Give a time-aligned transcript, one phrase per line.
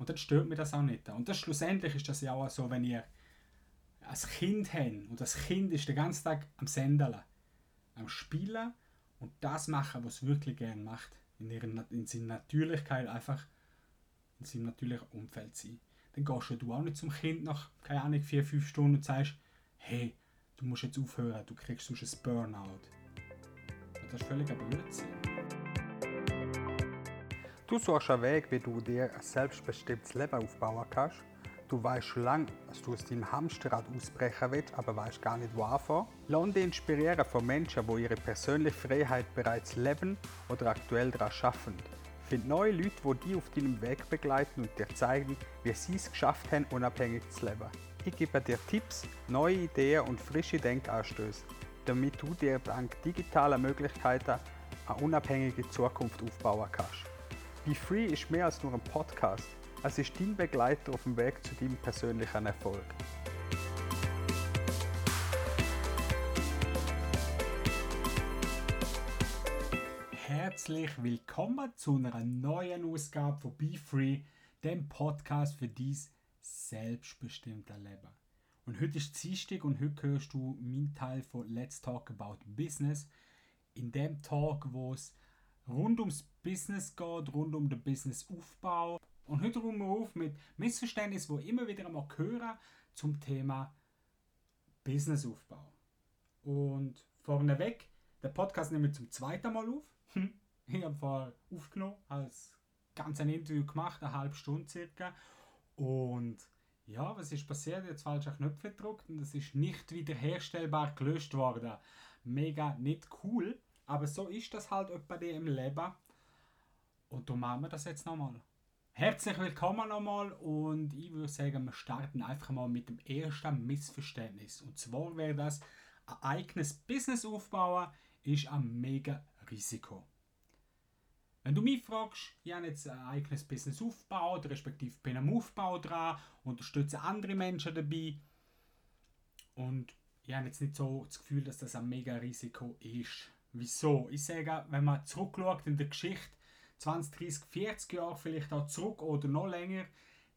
[0.00, 1.06] Und dann stört mir das auch nicht.
[1.10, 3.04] Und das schlussendlich ist das ja auch so, wenn ihr
[4.00, 7.16] ein Kind habt und das Kind ist den ganzen Tag am Sendeln,
[7.96, 8.72] am Spielen
[9.18, 11.10] und das machen, was es wirklich gerne macht.
[11.38, 13.46] In, ihrer, in seiner Natürlichkeit einfach
[14.38, 15.78] in seinem natürlichen Umfeld sein.
[16.14, 19.34] Dann gehst du auch nicht zum Kind nach, keine Ahnung, vier, fünf Stunden und sagst,
[19.76, 20.16] hey,
[20.56, 22.80] du musst jetzt aufhören, du kriegst sonst ein Burnout.
[24.02, 25.39] Und das ist völlig ein Blödsinn.
[27.70, 31.18] Du suchst einen Weg, wie du dir ein selbstbestimmtes Leben aufbauen kannst.
[31.68, 35.54] Du weißt schon lange, dass du aus deinem Hamsterrad ausbrechen willst, aber weißt gar nicht,
[35.54, 36.08] wo anfangen.
[36.26, 41.76] Lass dich inspirieren von Menschen, die ihre persönliche Freiheit bereits leben oder aktuell daran arbeiten.
[42.24, 46.10] Find neue Leute, die dich auf deinem Weg begleiten und dir zeigen, wie sie es
[46.10, 47.70] geschafft haben, unabhängig zu leben.
[48.04, 51.44] Ich gebe dir Tipps, neue Ideen und frische Denkanstöße,
[51.84, 54.40] damit du dir dank digitaler Möglichkeiten
[54.88, 57.09] eine unabhängige Zukunft aufbauen kannst.
[57.66, 59.46] Be Free ist mehr als nur ein Podcast.
[59.82, 62.82] Es ist dein Begleiter auf dem Weg zu deinem persönlichen Erfolg.
[70.26, 74.20] Herzlich willkommen zu einer neuen Ausgabe von Be Free,
[74.64, 78.08] dem Podcast für dies selbstbestimmte Leben.
[78.64, 83.06] Und heute ist Dienstag und heute hörst du meinen Teil von Let's Talk About Business.
[83.74, 85.14] In dem Talk, wo es
[85.68, 88.98] rund ums Business geht, rund um den Businessaufbau.
[89.26, 92.58] Und heute räumen wir auf mit Missverständnissen, die immer wieder einmal hören
[92.94, 93.74] zum Thema
[94.84, 95.72] Businessaufbau.
[96.42, 97.88] Und vorneweg,
[98.22, 99.84] der Podcast nehmen wir zum zweiten Mal auf.
[100.72, 102.56] Ich habe vorher aufgenommen, als
[102.94, 105.12] ganz ein Interview gemacht, eine halbe Stunde circa.
[105.74, 106.48] Und
[106.86, 107.86] ja, was ist passiert?
[107.86, 111.72] Jetzt falscher Knöpfe gedrückt und es ist nicht wiederherstellbar gelöscht worden.
[112.22, 113.58] Mega nicht cool.
[113.90, 115.92] Aber so ist das halt bei dir im Leben.
[117.08, 118.40] Und darum machen wir das jetzt nochmal.
[118.92, 124.62] Herzlich willkommen nochmal und ich würde sagen, wir starten einfach mal mit dem ersten Missverständnis.
[124.62, 125.58] Und zwar wäre das,
[126.06, 127.88] ein eigenes Business aufbauen
[128.22, 130.06] ist ein mega Risiko.
[131.42, 135.80] Wenn du mich fragst, ich habe jetzt ein eigenes Business aufgebaut, respektive bin am Aufbau
[135.80, 138.20] dran, unterstütze andere Menschen dabei
[139.56, 139.92] und
[140.22, 143.32] ich habe jetzt nicht so das Gefühl, dass das ein mega Risiko ist.
[143.52, 144.08] Wieso?
[144.10, 146.28] Ich sage, wenn man zurückschaut in der Geschichte,
[146.78, 149.84] 20, 30, 40 Jahre vielleicht auch zurück oder noch länger,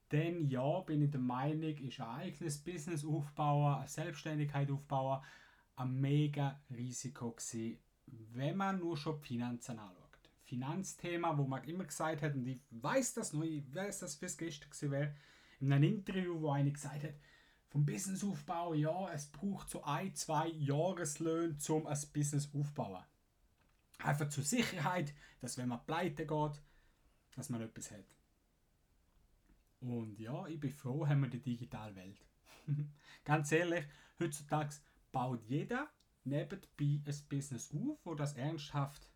[0.10, 5.24] dann ja, bin ich der Meinung, ist ein eigenes Business aufbauen, eine Selbstständigkeit aufbauen,
[5.76, 10.04] ein mega Risiko gewesen, wenn man nur schon die Finanzen anschaut.
[10.44, 14.38] Finanzthema, wo man immer gesagt hat, und ich weiß das noch, ich weiß das fürs
[14.38, 15.16] gestern gewesen wäre,
[15.60, 17.16] in einem Interview, wo einer gesagt hat,
[17.74, 23.04] vom Businessaufbau, ja, es braucht so ein, zwei Jahreslöhne, um ein Business aufzubauen.
[23.98, 25.12] Einfach zur Sicherheit,
[25.42, 26.62] dass wenn man pleite geht,
[27.36, 28.06] dass man etwas hat.
[29.80, 32.24] Und ja, ich bin froh, haben wir die digitale Welt.
[33.26, 33.86] Ganz ehrlich,
[34.20, 34.76] heutzutage
[35.12, 35.90] baut jeder
[36.26, 39.10] nebenbei ein Business auf, wo das ernsthaft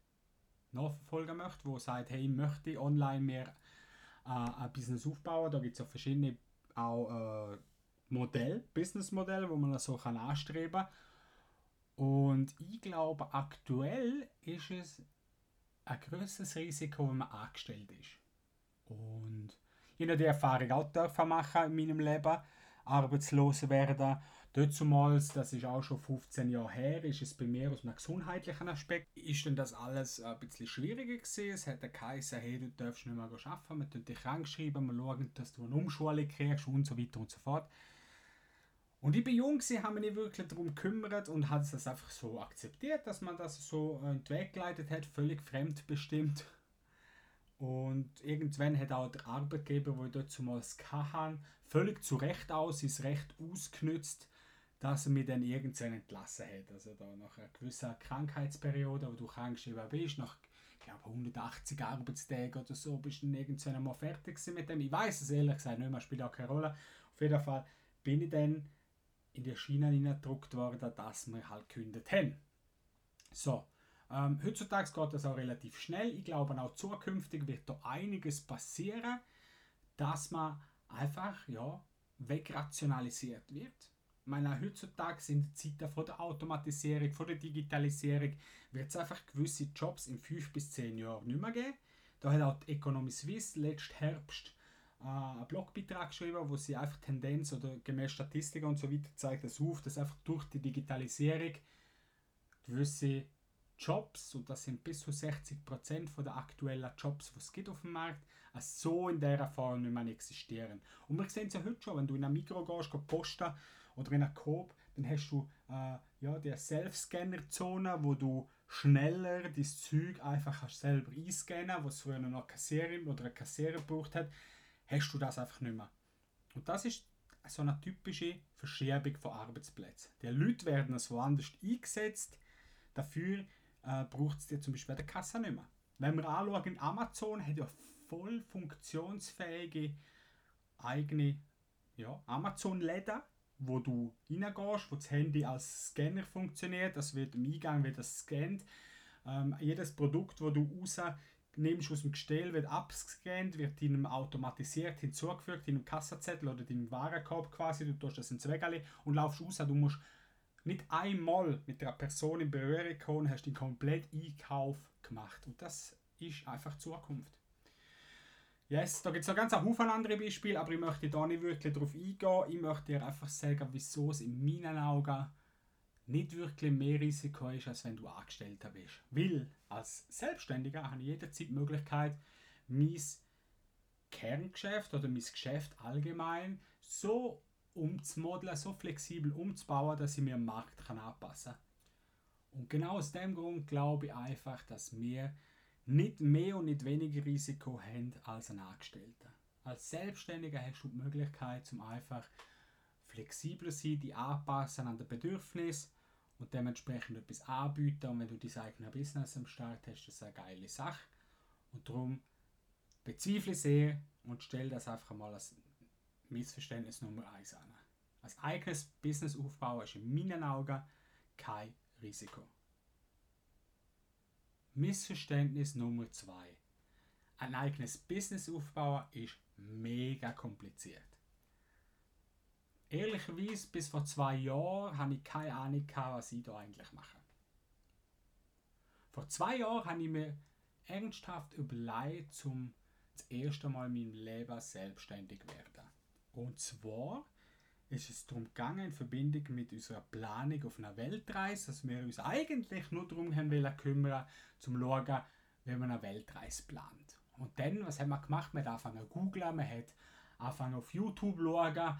[0.71, 3.55] nachverfolgen möchte, wo sagt, hey, ich möchte online mehr
[4.25, 5.51] äh, ein Business aufbauen.
[5.51, 6.39] Da gibt es auch verschiedene
[6.73, 7.57] auch, äh,
[8.09, 10.85] Modell, Businessmodell, wo man das so kann anstreben.
[11.95, 15.01] Und ich glaube, aktuell ist es
[15.85, 18.19] ein größeres Risiko, wenn man angestellt ist.
[18.85, 19.57] Und
[19.97, 22.37] ich habe die Erfahrung auch dürfen machen in meinem Leben,
[22.85, 24.17] arbeitslos werden.
[24.53, 28.69] Dazumals, das ist auch schon 15 Jahre her, ist es bei mir aus einem gesundheitlichen
[28.69, 31.51] Aspekt, ist denn das alles ein bisschen schwieriger gewesen.
[31.51, 35.31] Es hat geheißen, hey, du darfst nicht mehr arbeiten, wir dich krank schreiben, wir schauen,
[35.35, 37.69] dass du eine Umschulung kriegst und so weiter und so fort.
[38.99, 42.09] Und ich bin jung, sie haben mich nicht wirklich darum gekümmert und hat es einfach
[42.09, 46.43] so akzeptiert, dass man das so in den Weg geleitet hat, völlig fremdbestimmt.
[47.59, 52.81] Und irgendwann hat auch der Arbeitgeber, wo ich dort zumals hatte, völlig zu Recht aus,
[52.81, 54.27] sein Recht ausgenützt,
[54.79, 56.71] dass er mich dann irgendwann entlassen hat.
[56.71, 60.37] Also da nach einer gewissen Krankheitsperiode, wo du krankgeschrieben bist, nach
[60.73, 64.79] ich glaube 180 Arbeitstagen oder so, bist du dann irgendwann mal fertig mit dem.
[64.79, 66.75] Ich weiß es ehrlich gesagt nicht mehr, spielt auch keine Rolle.
[67.13, 67.65] Auf jeden Fall
[68.03, 68.69] bin ich dann
[69.37, 72.35] in die Schiene hineingedruckt worden, dass wir halt gekündigt haben.
[73.31, 73.67] So,
[74.09, 76.15] ähm, heutzutage geht das auch relativ schnell.
[76.15, 79.19] Ich glaube auch zukünftig wird da einiges passieren,
[79.97, 81.83] dass man einfach ja,
[82.19, 83.73] wegrationalisiert wird.
[84.21, 88.37] Ich meine, heutzutage sind die Zeiten von der Automatisierung, von der Digitalisierung,
[88.71, 91.73] wird es einfach gewisse Jobs in 5 bis 10 Jahren nicht mehr geben.
[92.19, 94.53] Da hat auch die Economy Suisse letzten Herbst
[94.99, 99.61] einen Blogbeitrag geschrieben, wo sie einfach Tendenz oder gemäß Statistiken und so weiter zeigt das
[99.61, 101.53] auf, dass einfach durch die Digitalisierung
[102.65, 103.25] gewisse
[103.77, 107.81] Jobs, und das sind bis zu 60% von der aktuellen Jobs, die es gibt auf
[107.81, 108.25] dem Markt,
[108.59, 110.81] so in dieser Form nicht mehr existieren.
[111.07, 113.53] Und wir sehen es ja heute schon, wenn du in ein Mikro gehst, gehst posten
[113.95, 119.81] oder in einer Coop, dann hast du äh, ja, die Self-Scanner-Zone, wo du schneller das
[119.81, 124.29] Zeug einfach selber einscannen was früher noch eine Kassiererin oder ein Kassierer gebraucht hat,
[124.87, 125.91] hast du das einfach nicht mehr.
[126.55, 127.05] Und das ist
[127.47, 130.11] so eine typische Verschiebung von Arbeitsplätzen.
[130.21, 132.37] Die Leute werden als woanders eingesetzt,
[132.93, 133.45] dafür
[133.83, 135.69] äh, braucht es dir zum Beispiel der Kasse nicht mehr.
[135.99, 137.67] Wenn wir anschauen, Amazon hat ja
[138.07, 139.95] voll funktionsfähige
[140.79, 141.39] eigene
[141.95, 143.21] ja, Amazon-Läden,
[143.59, 148.19] wo du reingehst, wo das Handy als Scanner funktioniert, das wird im Eingang wird das
[148.19, 148.63] scannt.
[149.25, 150.99] Ähm, jedes Produkt, wo du raus
[151.57, 157.51] nimmst aus dem Gestell, wird abgescannt, wird deinem automatisiert hinzugefügt, deinem Kassazettel oder deinem Warenkorb
[157.51, 159.57] quasi, du tust das ins Wägeli und laufst raus.
[159.57, 159.99] Du musst
[160.63, 165.45] nicht einmal mit der Person in Berührung kommen, hast den kompletten Einkauf gemacht.
[165.47, 167.31] Und das ist einfach Zukunft.
[168.69, 171.73] Yes, da gibt es noch ganz Haufen andere Beispiele, aber ich möchte da nicht wirklich
[171.73, 172.43] darauf eingehen.
[172.49, 175.27] Ich möchte dir einfach sagen, wieso es in meinen Augen
[176.07, 179.03] nicht wirklich mehr Risiko ist, als wenn du Angestellter bist.
[179.09, 182.17] Weil als Selbstständiger habe ich jederzeit die Möglichkeit,
[182.67, 183.01] mein
[184.11, 187.43] Kerngeschäft oder mein Geschäft allgemein so
[187.73, 191.61] umzumodeln, so flexibel umzubauen, dass ich mir am Markt kann anpassen kann.
[192.51, 195.35] Und genau aus dem Grund glaube ich einfach, dass wir
[195.85, 199.31] nicht mehr und nicht weniger Risiko haben als ein Angestellter.
[199.63, 202.27] Als Selbstständiger hast du die Möglichkeit, zum einfach
[203.05, 205.91] flexibler zu sein, die anpassen an den Bedürfnissen
[206.39, 208.07] und dementsprechend etwas anbieten.
[208.07, 211.07] Und wenn du dein eigenes Business am Start hast, ist das eine geile Sache.
[211.73, 212.21] Und darum
[213.03, 215.55] bezweifle sehr und stelle das einfach mal als
[216.29, 217.73] Missverständnis Nummer 1 an.
[218.21, 220.81] Als eigenes Business aufbauen ist in meinen Augen
[221.37, 222.47] kein Risiko.
[224.73, 226.57] Missverständnis Nummer 2.
[227.37, 231.16] Ein eigenes Business aufbauen ist mega kompliziert.
[232.97, 237.17] Ehrlicherweise, bis vor zwei Jahren hatte ich keine Ahnung, was ich da eigentlich mache.
[239.11, 240.37] Vor zwei Jahren habe ich mir
[240.85, 242.73] ernsthaft überlegt, zum
[243.13, 245.89] das erste Mal in meinem Leben selbstständig werden.
[246.33, 247.25] Und zwar
[247.89, 252.19] ist es darum gegangen, in Verbindung mit unserer Planung auf einer Weltreise, dass wir uns
[252.19, 254.25] eigentlich nur darum haben wollen kümmern,
[254.59, 255.21] zum zu schauen,
[255.65, 257.17] wie man eine Weltreise plant.
[257.37, 258.53] Und dann, was haben wir gemacht?
[258.53, 259.83] Wir haben angefangen zu googlen, wir haben
[260.37, 261.97] angefangen auf YouTube zu schauen,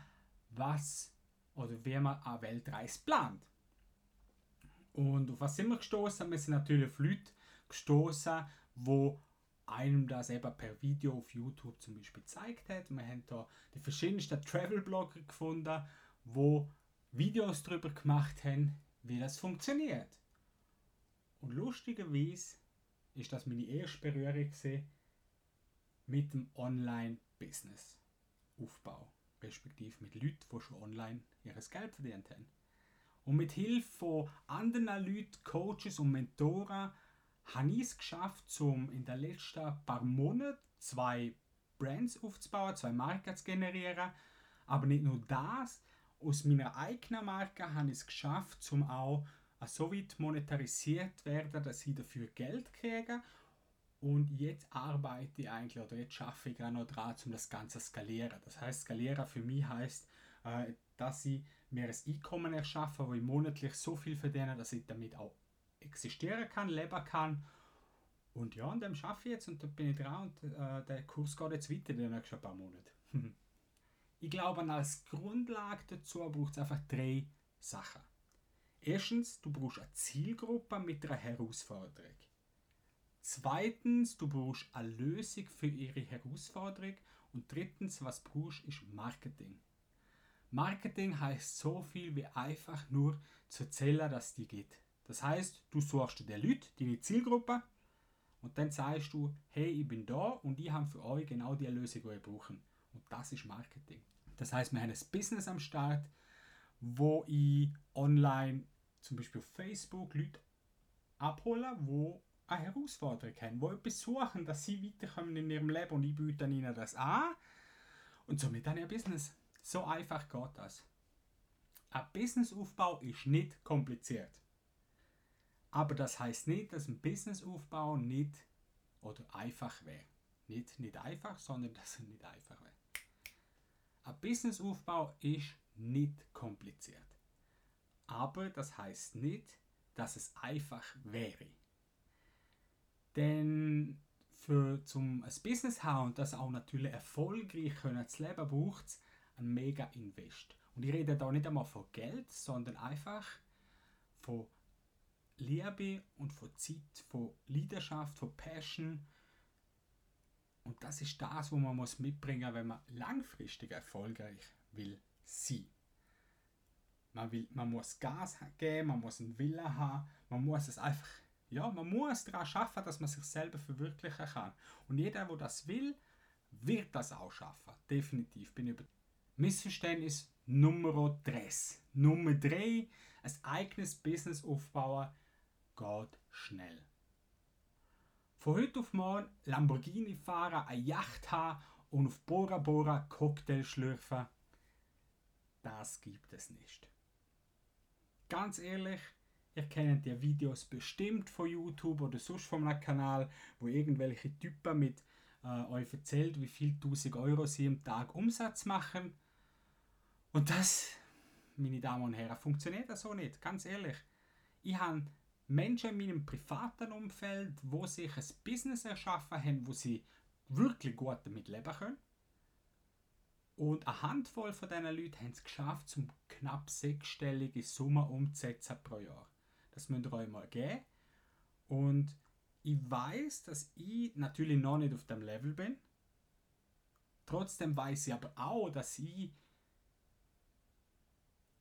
[0.49, 1.13] was
[1.55, 3.45] oder wie man eine Weltreise plant.
[4.94, 6.29] Und auf was sind wir gestoßen?
[6.29, 7.31] Wir sind natürlich auf Leute
[7.69, 8.45] gestoßen,
[8.75, 9.21] wo
[9.67, 12.89] einem das eben per Video auf YouTube zum Beispiel gezeigt hat.
[12.89, 15.83] Wir haben da die verschiedensten Travel-Blogger gefunden,
[16.23, 16.71] wo
[17.11, 20.17] Videos darüber gemacht haben, wie das funktioniert.
[21.41, 22.55] Und lustigerweise
[23.13, 24.51] ist das meine erste Berührung
[26.07, 29.11] mit dem Online-Business-Aufbau,
[29.42, 32.45] respektive mit Leuten, die schon online ihr Geld verdient haben.
[33.25, 36.92] Und mit Hilfe von anderen Leuten, Coaches und Mentoren
[37.45, 41.34] habe ich es geschafft, um in den letzten paar Monaten zwei
[41.78, 44.12] Brands aufzubauen, zwei Marken zu generieren.
[44.66, 45.81] Aber nicht nur das,
[46.19, 49.25] aus meiner eigenen Marke habe ich es geschafft, um auch
[49.66, 53.22] so weit monetarisiert werden, dass ich dafür Geld kriege.
[53.99, 57.79] Und jetzt arbeite ich eigentlich, oder jetzt schaffe ich gerade noch dran, um das Ganze
[57.79, 58.39] skalieren.
[58.45, 60.07] Das heißt, skalieren für mich heißt,
[60.44, 64.85] äh, dass ich mir ein Einkommen erschaffe, wo ich monatlich so viel verdiene, dass ich
[64.85, 65.35] damit auch
[65.80, 67.44] existieren kann, leben kann.
[68.33, 71.04] Und ja, an dem schaffe ich jetzt und da bin ich dran und äh, der
[71.07, 72.92] Kurs geht jetzt weiter in den nächsten paar Monaten.
[74.19, 77.27] ich glaube, als Grundlage dazu braucht es einfach drei
[77.59, 78.01] Sachen.
[78.80, 82.16] Erstens, du brauchst eine Zielgruppe mit einer Herausforderung.
[83.30, 86.94] Zweitens, du brauchst eine Lösung für ihre Herausforderung.
[87.34, 89.60] Und drittens, was du brauchst, ist Marketing.
[90.50, 94.80] Marketing heißt so viel wie einfach nur zu erzählen, dass es die gibt.
[95.04, 97.62] Das heißt, du suchst dir Leute, deine Zielgruppe,
[98.44, 101.66] und dann sagst du, hey, ich bin da und ich habe für euch genau die
[101.66, 102.52] Lösung, die ihr braucht.
[102.52, 102.62] Und
[103.10, 104.00] das ist Marketing.
[104.38, 106.10] Das heißt, wir haben ein Business am Start,
[106.80, 108.64] wo ich online,
[109.02, 110.40] zum Beispiel auf Facebook, Leute
[111.18, 116.04] abhole, wo eine Herausforderung haben, wo etwas suchen, dass sie weiterkommen in ihrem Leben und
[116.04, 117.35] ich biete ihnen das an.
[118.25, 119.33] Und somit ich ein Business.
[119.61, 120.85] So einfach geht das.
[121.89, 124.42] Ein Businessaufbau ist nicht kompliziert.
[125.71, 128.33] Aber das heißt nicht, dass ein Businessaufbau nicht
[129.01, 130.06] oder einfach wäre.
[130.47, 132.73] Nicht, nicht einfach, sondern dass er nicht einfach wäre.
[134.04, 137.07] Ein Businessaufbau ist nicht kompliziert.
[138.07, 139.57] Aber das heißt nicht,
[139.95, 141.47] dass es einfach wäre.
[143.18, 144.00] Denn
[144.36, 149.02] für zum ein Business haben und das auch natürlich erfolgreich können zu leben, braucht es
[149.36, 150.56] ein mega Invest.
[150.76, 153.28] Und ich rede da nicht einmal von Geld, sondern einfach
[154.19, 154.47] von
[155.38, 159.06] Liebe und von Zeit, von Leidenschaft, von Passion.
[160.64, 165.66] Und das ist das, was man muss mitbringen, wenn man langfristig erfolgreich will sein.
[167.14, 171.07] Man, will, man muss Gas geben, man muss einen Willen haben, man muss es einfach
[171.49, 174.54] ja, man muss daran schaffen, dass man sich selber verwirklichen kann.
[174.87, 175.95] Und jeder, der das will,
[176.51, 177.73] wird das auch schaffen.
[177.89, 178.54] Definitiv.
[178.54, 178.83] Bin über
[179.37, 181.49] Missverständnis Nummer 3.
[181.94, 182.87] Nummer 3.
[183.23, 185.09] Ein eigenes Business aufbauen
[185.75, 186.81] geht schnell.
[188.37, 194.27] Von heute auf morgen Lamborghini fahren, eine Yacht haben und auf Bora Bora Cocktail schlürfen,
[195.61, 196.87] das gibt es nicht.
[198.30, 199.01] Ganz ehrlich,
[199.57, 203.28] Ihr kennt die Videos bestimmt von YouTube oder sonst von einem Kanal,
[203.59, 205.04] wo irgendwelche Typen mit
[205.44, 209.16] äh, euch erzählt, wie viel 1000 Euro sie im Tag Umsatz machen.
[210.31, 210.92] Und das,
[211.56, 213.97] meine Damen und Herren, funktioniert so nicht, ganz ehrlich.
[214.61, 215.07] Ich habe
[215.47, 220.06] Menschen in meinem privaten Umfeld, wo sich ein Business erschaffen haben, wo sie
[220.49, 221.97] wirklich gut damit leben können.
[223.56, 228.99] Und eine Handvoll von diesen Leuten haben es geschafft, zum knapp sechsstellige Summe umzusetzen pro
[228.99, 229.28] Jahr.
[229.78, 230.80] Das müsst ihr euch mal geben.
[231.68, 232.18] Und
[232.64, 235.78] ich weiß, dass ich natürlich noch nicht auf dem Level bin.
[237.28, 239.31] Trotzdem weiß ich aber auch, dass ich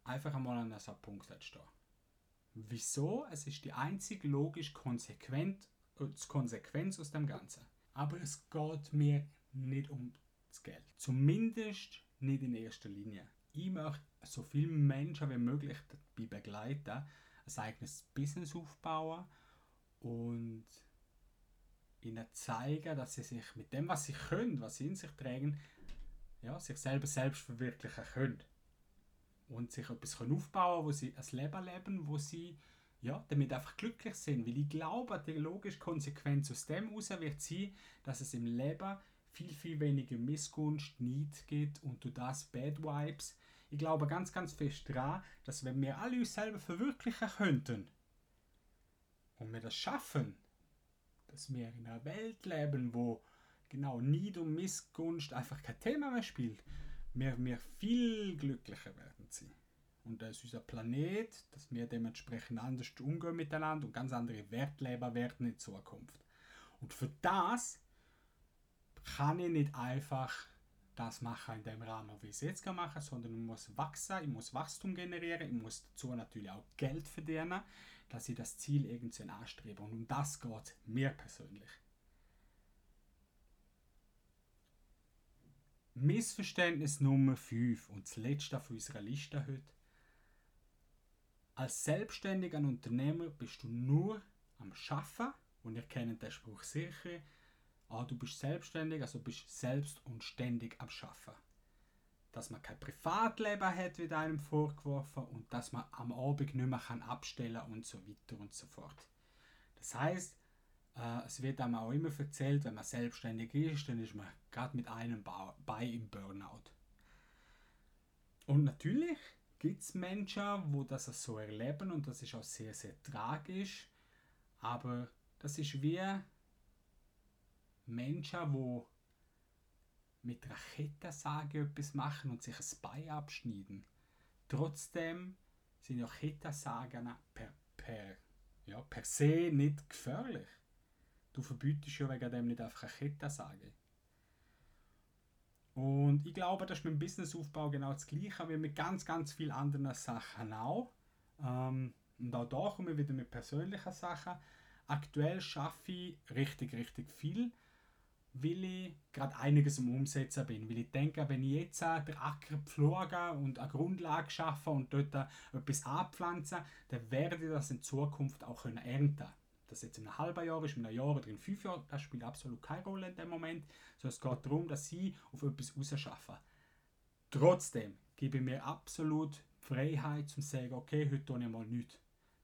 [0.05, 1.63] einfach einmal an diesem Punkt stehe.
[2.55, 3.27] Wieso?
[3.31, 5.69] Es ist die einzige logisch Konsequenz,
[6.01, 7.67] äh, Konsequenz aus dem Ganzen.
[7.93, 10.15] Aber es geht mir nicht um
[10.49, 10.85] das Geld.
[10.97, 13.29] Zumindest nicht in erster Linie.
[13.53, 15.77] Ich möchte so viele Menschen wie möglich
[16.17, 17.05] dabei begleiten,
[17.47, 19.25] ein eigenes Business aufbauen
[20.01, 20.65] und
[22.01, 25.59] ihnen zeigen, dass sie sich mit dem, was sie können, was sie in sich tragen,
[26.43, 28.43] ja, sich selber selbst verwirklichen können.
[29.49, 32.59] Und sich etwas können aufbauen wo sie ein Leben leben, wo sie
[33.01, 34.47] ja, damit einfach glücklich sind.
[34.47, 38.97] Weil ich glaube, die logische Konsequenz aus dem heraus wird sein, dass es im Leben
[39.31, 43.37] viel, viel weniger Missgunst, Neid gibt und du das Bad Vibes
[43.69, 47.89] ich glaube ganz, ganz fest daran, dass wenn wir alle uns selber verwirklichen könnten
[49.39, 50.37] und wir das schaffen,
[51.29, 53.23] dass wir in einer Welt leben, wo
[53.69, 56.63] genau Neid und Missgunst einfach kein Thema mehr spielt,
[57.15, 59.57] wir, wir viel glücklicher werden sie.
[60.05, 64.85] Und das ist unser Planet, dass wir dementsprechend anders umgehen miteinander und ganz andere Werte
[64.85, 66.25] leben werden in Zukunft.
[66.81, 67.81] Und für das
[69.17, 70.47] kann ich nicht einfach
[70.97, 74.29] das machen in dem Rahmen, wie ich es jetzt machen sondern ich muss wachsen, ich
[74.29, 77.63] muss Wachstum generieren, ich muss dazu natürlich auch Geld verdienen,
[78.09, 79.83] dass ich das Ziel irgendwie anstrebe.
[79.83, 81.71] Und um das geht mir persönlich.
[85.95, 89.63] Missverständnis Nummer 5 und das letzte auf unserer Liste heute.
[91.55, 94.21] Als selbstständiger Unternehmer bist du nur
[94.59, 97.21] am Schaffen und ihr kennt den Spruch sicher,
[97.89, 101.35] ah, du bist selbstständig, also bist selbst und ständig am Schaffen.
[102.33, 106.79] Dass man kein Privatleben hat, wie einem vorgeworfen, und dass man am Abend nicht mehr
[106.79, 109.09] kann abstellen und so weiter und so fort.
[109.77, 110.37] Das heißt,
[110.97, 114.77] äh, es wird einem auch immer erzählt, wenn man selbstständig ist, dann ist man gerade
[114.77, 115.23] mit einem
[115.65, 116.71] Bein im Burnout.
[118.47, 119.19] Und natürlich
[119.59, 123.89] gibt es Menschen, wo das so erleben und das ist auch sehr, sehr tragisch.
[124.61, 126.01] Aber das ist wie
[127.87, 128.83] Menschen, die
[130.27, 133.85] mit Rakettensäge etwas machen und sich ein Bein abschneiden.
[134.49, 135.37] Trotzdem
[135.81, 138.17] sind ja Kettensägen per, per,
[138.67, 140.49] ja, per se nicht gefährlich.
[141.33, 143.73] Du verbietest ja wegen dem nicht einfach eine Kettensäge.
[145.75, 149.33] Und ich glaube, das ist mit dem Businessaufbau genau das Gleiche wie mit ganz, ganz
[149.33, 150.93] vielen anderen Sachen auch.
[151.39, 154.39] Ähm, und auch da kommen wir wieder mit persönlichen Sachen.
[154.87, 157.53] Aktuell schaffe ich richtig, richtig viel
[158.43, 160.69] weil ich gerade einiges am Umsetzen bin.
[160.69, 165.15] Weil ich denke, wenn ich jetzt den Acker pflege und eine Grundlage schaffe und dort
[165.53, 169.27] etwas anpflanze, dann werde ich das in Zukunft auch können ernten
[169.69, 172.03] das jetzt in einem halben Jahr ist, in einem Jahr oder in fünf Jahren, das
[172.03, 173.65] spielt absolut keine Rolle in dem Moment.
[173.99, 176.37] Sondern es geht darum, dass sie auf etwas rausschaffen.
[177.31, 181.99] Trotzdem gebe ich mir absolut Freiheit zum sagen, okay, heute tue ich mal nichts.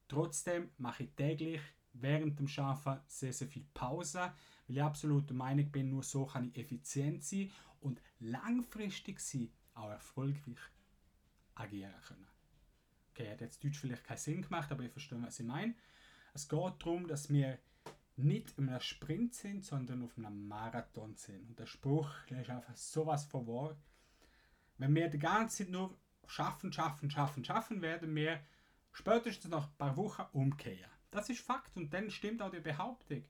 [0.08, 1.60] Trotzdem mache ich täglich
[1.94, 4.32] während dem Schaffen sehr, sehr viel Pause
[4.66, 7.50] weil ich absolut der Meinung bin, nur so kann ich effizient sein
[7.80, 10.58] und langfristig sein, auch erfolgreich
[11.54, 12.26] agieren können.
[13.10, 15.74] Okay, hat jetzt Deutsch vielleicht keinen Sinn gemacht, aber ich verstehe, was ich meine.
[16.34, 17.58] Es geht darum, dass wir
[18.16, 21.48] nicht in einem Sprint sind, sondern auf einem Marathon sind.
[21.48, 23.76] Und der Spruch, der ist einfach sowas von wahr.
[24.78, 28.40] Wenn wir die ganze Zeit nur schaffen, schaffen, schaffen, schaffen, werden wir
[28.92, 30.90] spätestens nach ein paar Wochen umkehren.
[31.10, 33.24] Das ist Fakt und dann stimmt auch die Behauptung.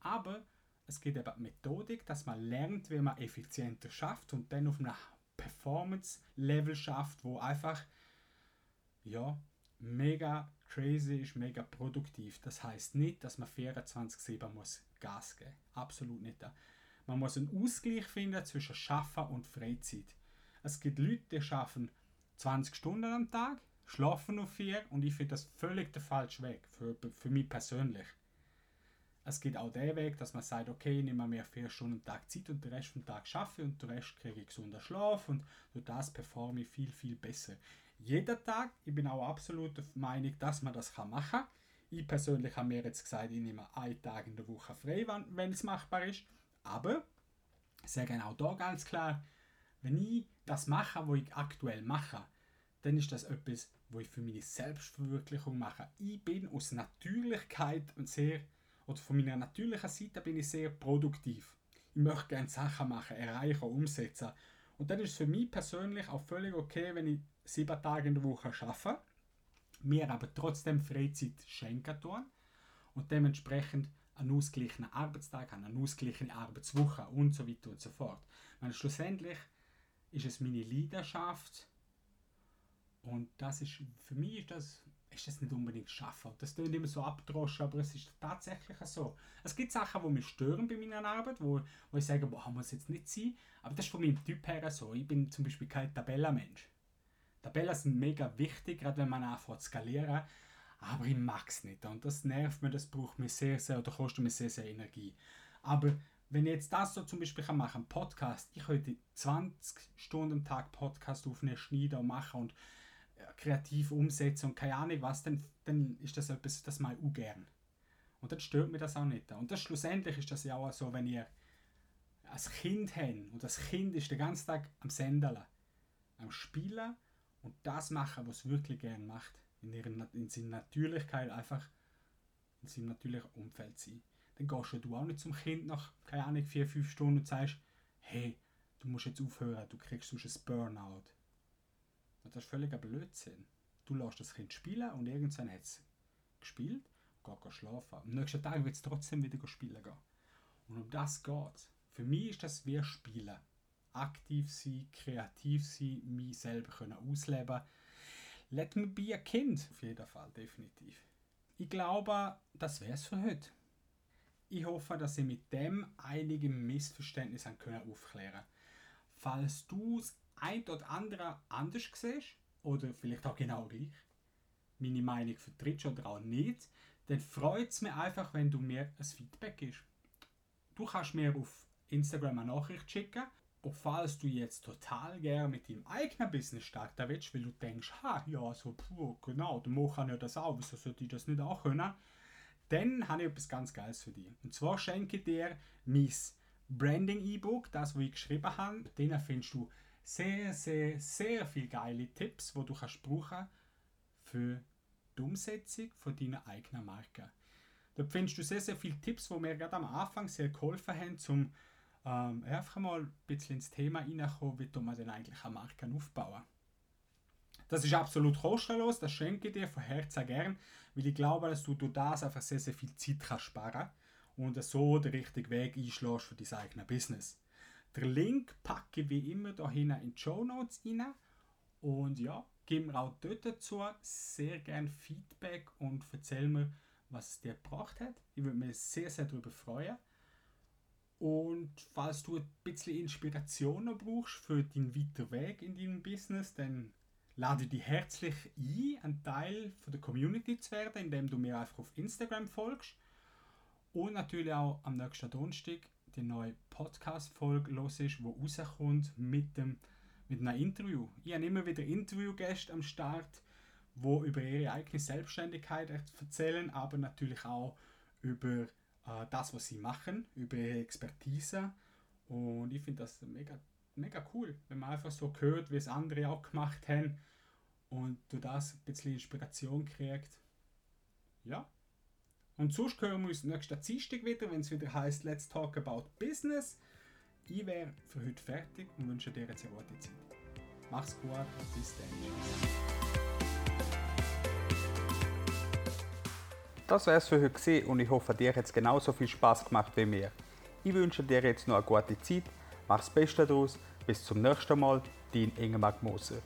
[0.00, 0.44] Aber
[0.86, 4.78] es geht eben die Methodik, dass man lernt, wie man effizienter schafft und dann auf
[4.78, 4.92] einem
[5.36, 7.82] Performance-Level schafft, wo einfach
[9.04, 9.38] ja,
[9.78, 12.40] mega crazy ist, mega produktiv.
[12.40, 15.54] Das heißt nicht, dass man 24-7 muss Gas geben.
[15.74, 16.44] Absolut nicht.
[17.06, 20.14] Man muss einen Ausgleich finden zwischen Schaffen und Freizeit.
[20.62, 21.90] Es gibt Leute, die schaffen
[22.38, 26.66] 20 Stunden am Tag, schlafen nur 4 und ich finde das völlig der falsche Weg
[26.68, 28.06] für, für mich persönlich.
[29.26, 32.30] Es geht auch der Weg, dass man sagt, okay, ich nehme mir 4 Stunden Tag
[32.30, 35.42] Zeit und den Rest vom Tag schaffe und den Rest kriege ich gesunder Schlaf und
[35.72, 37.54] durch das performe ich viel, viel besser.
[37.98, 41.46] Jeder Tag, ich bin auch absolut der Meinung, dass man das machen kann.
[41.90, 45.52] Ich persönlich habe mir jetzt gesagt, ich nehme einen Tag in der Woche frei, wenn
[45.52, 46.24] es machbar ist.
[46.62, 47.04] Aber,
[47.86, 49.24] sage auch da ganz klar,
[49.80, 52.22] wenn ich das mache, was ich aktuell mache,
[52.82, 55.88] dann ist das etwas, wo ich für meine Selbstverwirklichung mache.
[55.98, 58.40] Ich bin aus Natürlichkeit und sehr,
[58.86, 61.54] oder von meiner natürlichen Seite bin ich sehr produktiv.
[61.94, 64.30] Ich möchte gerne Sachen machen, erreichen, umsetzen.
[64.76, 68.14] Und dann ist es für mich persönlich auch völlig okay, wenn ich sieben Tage in
[68.14, 69.00] der Woche arbeite,
[69.82, 72.24] mir aber trotzdem Freizeit schenken tun
[72.94, 78.24] und dementsprechend einen ausgeglichenen Arbeitstag haben, eine ausgeglichene Arbeitswoche und so weiter und so fort.
[78.60, 79.38] Meine, schlussendlich
[80.12, 81.68] ist es meine Leidenschaft
[83.02, 84.82] und das ist, für mich ist das,
[85.16, 86.32] ist das nicht unbedingt Schaffen.
[86.38, 89.16] Das klingt immer so abgedroschen, aber es ist tatsächlich so.
[89.42, 92.72] Es gibt Sachen, die mich stören bei meiner Arbeit, wo, wo ich sage, boah, muss
[92.72, 94.94] jetzt nicht sein, aber das ist von meinem Typ her so.
[94.94, 96.68] Ich bin zum Beispiel kein Tabellenmensch.
[97.44, 100.22] Tabellen sind mega wichtig, gerade wenn man anfängt zu skalieren.
[100.78, 101.84] Aber ich mag es nicht.
[101.84, 105.14] Und das nervt mich, das braucht mir sehr, sehr, oder kostet mir sehr, sehr Energie.
[105.62, 105.96] Aber
[106.30, 110.44] wenn ich jetzt das so zum Beispiel kann machen, Podcast, ich könnte 20 Stunden am
[110.44, 112.54] Tag Podcast aufnehmen, schneiden und machen und
[113.36, 117.12] kreativ umsetzen und keine Ahnung was, dann, dann ist das etwas, das mache ich auch
[117.12, 117.46] gern.
[118.20, 119.30] Und dann stört mir das auch nicht.
[119.32, 121.26] Und das schlussendlich ist das ja auch so, wenn ihr
[122.30, 125.38] als Kind habt und das Kind ist den ganzen Tag am Sendeln,
[126.18, 126.96] am Spielen
[127.42, 131.68] und das machen, was es wirklich gern macht, in, ihrer, in seiner Natürlichkeit einfach
[132.62, 134.02] in seinem natürlichen Umfeld sein.
[134.36, 137.56] Dann gehst du auch nicht zum Kind nach, keine Ahnung, vier, fünf Stunden und sagst,
[138.00, 138.36] hey,
[138.80, 141.04] du musst jetzt aufhören, du kriegst sonst ein Burnout.
[142.24, 143.46] Und das ist völliger Blödsinn.
[143.84, 145.82] Du lässt das Kind spielen und irgendwann hat es
[146.40, 146.88] gespielt,
[147.22, 147.98] geht schlafen.
[147.98, 149.92] Am nächsten Tag wird es trotzdem wieder spielen gehen.
[150.68, 151.68] Und um das geht.
[151.92, 153.38] Für mich ist das wie Spielen
[153.92, 157.60] aktiv sein, kreativ sein, mich selber können ausleben
[158.50, 161.02] Let me be a Kind, auf jeden Fall, definitiv.
[161.58, 163.48] Ich glaube, das wäre es für heute.
[164.48, 168.44] Ich hoffe, dass ich mit dem einige Missverständnisse können aufklären
[169.16, 172.28] Falls du es ein oder andere anders siehst,
[172.62, 173.90] oder vielleicht auch genau gleich,
[174.78, 176.68] meine Meinung vertrittst oder auch nicht,
[177.06, 179.80] dann freut es mich einfach, wenn du mir ein Feedback gibst.
[180.74, 183.24] Du kannst mir auf Instagram eine Nachricht schicken
[183.60, 187.92] und falls du jetzt total gerne mit deinem eigenen Business starten willst, weil du denkst,
[188.02, 191.40] ha, ja, so, puh, genau, Mo kann ja das auch, wieso sollte ich das nicht
[191.40, 191.94] auch können?
[192.70, 194.26] Dann habe ich etwas ganz Geiles für dich.
[194.42, 196.12] Und zwar schenke ich dir mein
[196.70, 198.84] Branding-E-Book, das, was ich geschrieben habe.
[198.98, 199.70] Den findest du
[200.04, 203.48] sehr, sehr, sehr viele geile Tipps, wo du kannst brauchen
[204.22, 204.62] für
[205.16, 207.30] die Umsetzung von deiner eigenen Marke.
[207.94, 211.16] Dort findest du sehr, sehr viele Tipps, die mir gerade am Anfang sehr geholfen haben,
[211.28, 211.52] um
[212.04, 216.42] ähm, einfach mal ein bisschen ins Thema reinkommen, wie man denn eigentlich eine Marke aufbauen.
[217.68, 220.58] Das ist absolut kostenlos, das schenke ich dir von Herzen gern,
[220.94, 223.88] weil ich glaube, dass du durch das einfach sehr, sehr viel Zeit kannst sparen
[224.36, 227.38] und so den richtigen Weg einschlägst für dein eigenes Business.
[227.96, 231.14] Den Link packe ich wie immer da in die Show Notes rein
[231.80, 236.72] und ja, gib mir auch dort dazu sehr gerne Feedback und erzähl mir,
[237.10, 238.20] was es dir gebracht hat.
[238.34, 239.96] Ich würde mich sehr, sehr darüber freuen.
[241.18, 246.92] Und falls du ein bisschen Inspiration brauchst für deinen weiteren Weg in deinem Business, dann
[247.36, 251.58] lade ich dich herzlich ein, ein Teil von der Community zu werden, indem du mir
[251.58, 252.96] einfach auf Instagram folgst.
[253.92, 259.78] Und natürlich auch am nächsten Donnerstag die neue Podcast-Folge los ist, die rauskommt mit, dem,
[260.28, 261.08] mit einem Interview.
[261.24, 263.42] Ich habe immer wieder Interviewgäste am Start,
[263.94, 267.76] wo über ihre eigene Selbstständigkeit erzählen, aber natürlich auch
[268.22, 268.62] über
[269.06, 271.72] äh, das, was sie machen, über ihre Expertise.
[272.28, 273.58] Und ich finde das mega,
[273.94, 277.18] mega cool, wenn man einfach so hört, wie es andere auch gemacht haben
[277.90, 280.40] und du das ein bisschen Inspiration kriegt.
[281.44, 281.68] Ja,
[282.56, 286.04] Und sonst hören wir uns nächsten Dienstag wieder, wenn es wieder heißt Let's Talk About
[286.20, 286.78] Business.
[287.46, 290.12] Ich wäre für heute fertig und wünsche dir jetzt eine gute Zeit.
[290.88, 291.32] Mach's gut,
[291.74, 292.06] bis dann.
[296.86, 300.06] Das wär's für heute und ich hoffe, dir hat es genauso viel Spaß gemacht wie
[300.06, 300.30] mir.
[300.84, 302.44] Ich wünsche dir jetzt noch eine gute Zeit,
[302.86, 306.40] mach's Beste daraus, bis zum nächsten Mal, dein Ingemar Moser.